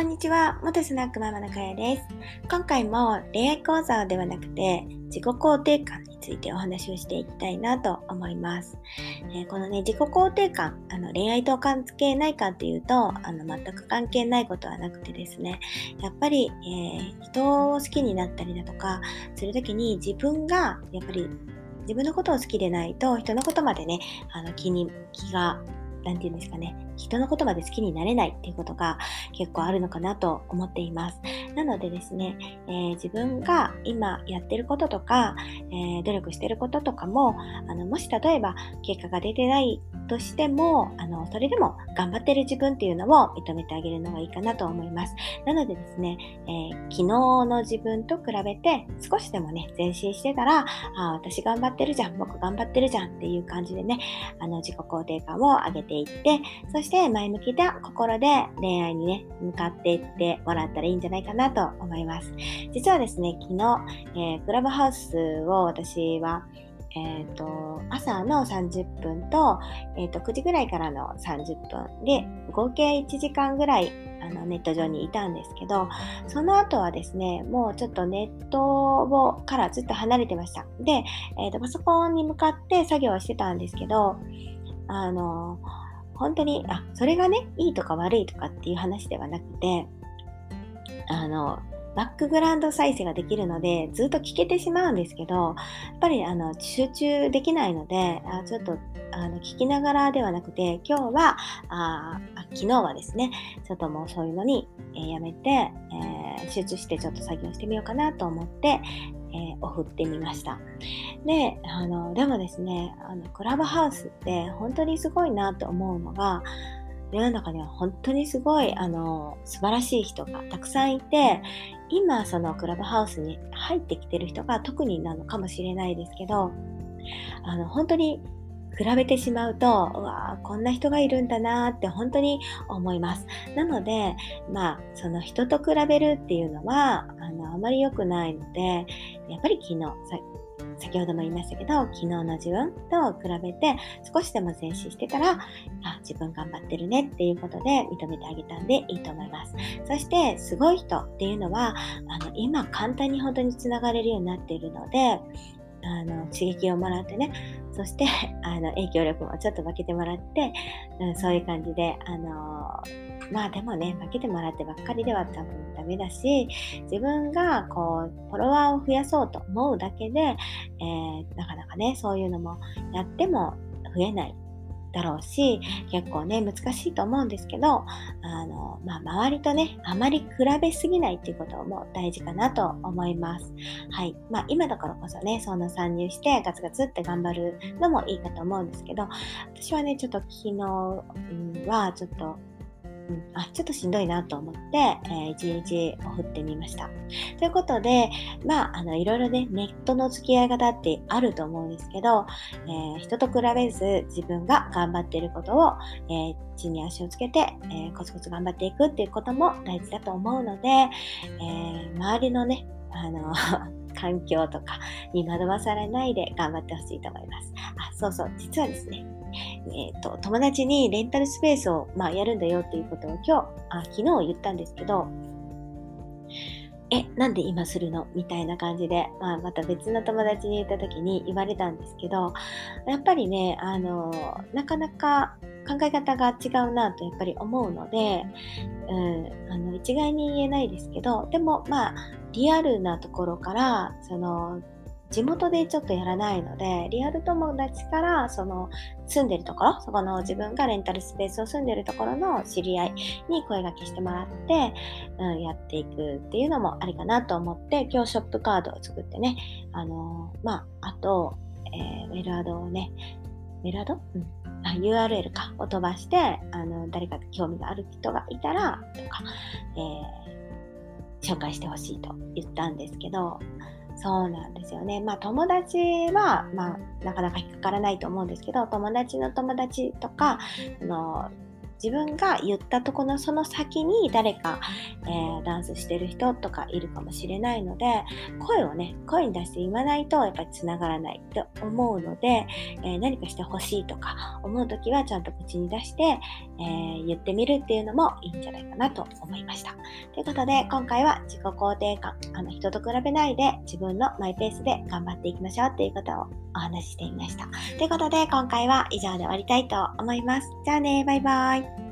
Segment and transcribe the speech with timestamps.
[0.00, 2.02] こんにちは、元スナックママのかやです。
[2.50, 8.78] 今回も恋愛講座ではなくて自己肯定感についてお話をしていきたいなと思います。
[9.34, 15.60] えー、このね、自己肯定感、あの恋愛と関係ないかっていうとあの全く関係ないことはなくてですね、
[16.00, 19.02] やっぱり、えー、人を好きになったりだとか
[19.36, 21.28] するときに自分がやっぱり
[21.82, 23.98] 自分のことを好きでないと人のことまでね、
[24.32, 25.60] あの気に気が
[26.04, 28.98] 何て言うんですかね、人のことまで好きになれないっていうことが
[29.32, 31.20] 結構あるのかなと思っています。
[31.54, 32.36] なのでですね、
[32.68, 35.36] えー、自分が今やってることとか、
[35.70, 37.36] えー、努力してることとかも、
[37.68, 45.14] あのもし例えば結果が出てないとしても、あのそれでも頑張ってる自分っていうのを認めてあげるのがいいかなと思います。
[45.46, 46.18] なのでですね、
[46.48, 54.00] えー、昨日の自分と比べて少しでもね、前進してたら、あ私頑張ってるじゃん、僕頑張ってるじゃんっていう感じでね、
[54.40, 56.40] あの自己肯定感を上げていって、
[56.72, 62.34] そして前向きな心で恋愛にね、向かっていってもらったらいいんじゃないかなと思います。
[62.72, 63.78] 実はですね、昨日、
[64.16, 66.42] えー、クラブハウスを私は
[66.96, 69.60] えーと、朝の30分と,、
[69.96, 75.88] えーと、9時ぐらいからの30分で合計1時間ぐらいあのネット上にいたんですけど
[76.26, 80.66] その後はですねもうちょっとネットからずっと離れてました。
[80.80, 81.04] で、
[81.38, 84.16] えーとパソコンに向かって作業をしてたんですけど
[84.88, 85.58] あの
[86.14, 89.86] 本当にあそれがねいいとか悪いとかっていう話ではなくて
[91.08, 91.60] あの
[91.96, 95.54] バックグラウンド再生ができるのでずっと聞けてしまうんですけどやっ
[96.00, 98.78] ぱりあの集中できないのであちょっと
[99.12, 101.36] あの聞きながらではなくて今日は
[101.68, 102.20] あ
[102.54, 103.30] 昨日はですね
[103.66, 108.80] ちょっともうそういうのに、えー、やめて、えー、集中してちょっと作業してみようかなと思って、
[109.32, 110.58] えー、送ってみました。
[111.24, 116.42] で、あの、でもですね、あの、クラブハウスって本当にすごいなと思うのが、
[117.12, 121.42] 世の中には本当にすごい、あの、素晴らしい人がたくさんいて、
[121.90, 126.52] 今、そのクラブハウスに入ってきてる人が特になのかもしれないですけど、
[127.44, 128.20] あの、本当に
[128.76, 133.26] 比べてしまうと、うわこんな人がいるんだなって本当に思います。
[133.56, 134.16] なので、
[134.52, 138.86] まあ、その人と比べるっていうのは、あの、あまり良くないので、
[139.28, 139.84] やっぱり昨日、
[140.80, 143.76] 先ほども言いましたけど、昨日の自分と比べて
[144.12, 145.38] 少しでも前進してたら、あ、
[146.00, 149.54] 自分頑張ってるねっていうことで認めてあげたんでいいと思います。
[149.86, 151.74] そして、すごい人っていうのは、
[152.08, 155.20] あの、今簡単に本当につながれるようになっているので、
[155.82, 157.32] あの刺激をもらってね。
[157.72, 158.04] そして
[158.42, 160.52] あの影響力もちょっと分けてもらって、
[161.00, 162.28] うん、そういう感じであの
[163.32, 166.48] まあでもね分けてもらってばっかりでは多分ダメだし
[166.90, 172.58] 自分がこうフォロワーを増やそうと思うだけで、えー、なかなかねそういうのも
[172.92, 173.54] やっても
[173.94, 174.34] 増えない
[174.92, 177.84] だろうし結構ね難しいと思うんですけど
[178.22, 180.26] あの、まあ、周りとねあまり比
[180.60, 183.52] べすぎないっていうことも大事かなと思います。
[183.90, 189.08] はいまあ、今だからこそねその参入してガツガツって頑張るのもいいかと思うんですけど
[189.54, 192.49] 私はねちょっと昨日はちょっと
[193.34, 196.88] あちょっとしんどいなと思って、えー、一日送ってみました。
[197.38, 198.10] ということで、
[198.44, 202.26] まあ、あのいろいろね、ネットの付き合い方ってあると思うんですけど、
[202.66, 205.72] えー、人と比べず自分が頑張っていることを、
[206.08, 213.32] えー、地に足をつけて、えー、コツコツ頑張っていくっていうことも大事だと思うので、えー、周りのね、あの
[213.94, 214.78] 環境とか
[215.12, 217.52] に惑わされないで頑張ってほしいと思います。
[217.76, 219.04] あ、そうそう、実はですね、
[219.66, 223.32] えーと、友達にレンタルスペースを、まあ、やるんだよっていうことを今日
[223.68, 225.08] あ昨日言ったんですけど
[226.92, 228.08] え、なんで今するの？
[228.16, 232.32] みたいな感じで、まあ、また別の友達に言った時に言われたんですけど、
[232.88, 234.10] やっぱりね、あの、
[234.52, 235.36] なかなか
[235.68, 238.24] 考え方が違うなとやっぱり思うので、
[238.88, 241.94] うん、あの一概に言えないですけど、でもまあ、
[242.32, 244.60] リアルなところから、その、
[245.10, 248.70] 地元でちょっとやらないので、リアル友達からその
[249.06, 252.94] 住んでるところ、そこの自分がレンタルスペースを住んでるところの知り合い
[253.28, 254.72] に声掛けしてもらって、
[255.18, 259.36] うん、やっていくっていうのもありかなと思って、今日ショップカードを作ってね、
[259.72, 261.36] あのー、まあ、あと、
[261.74, 262.92] えー、メルアドをね、
[263.64, 264.00] メルアド？
[264.14, 264.26] うん。
[264.62, 266.16] あ URL かを飛ばして、
[266.52, 269.22] あの、誰か興味がある人がいたら、とか、
[269.76, 273.40] えー、紹介してほしいと言ったんですけど、
[274.02, 275.00] そうなんですよね。
[275.00, 275.78] まあ友達
[276.12, 280.38] は、まあなかなか引っかからないと思うんですけど、友達の友達とか
[280.80, 281.30] あ、の
[281.82, 284.60] 自分が言ったとこのその先に誰か、
[285.06, 287.86] えー、ダンスしてる人とかいるかもしれないので
[288.38, 292.46] 声をね声に出して言わないとやっぱりつながらないと思うので、
[292.82, 299.74] えー、何かしてほしいとか思う時はちゃんと口に出して、えー、言ってみるっていうのもいいんじゃないかなと思いました。
[300.14, 307.46] ということで今回は自己肯定感あの人と比べないで自分のマイペースで頑張っていきましょうっていうことをお話ししてみました。
[307.78, 310.48] ということで今回は以上で終わりたいと思います。
[310.64, 311.89] じゃあね、バイバイ。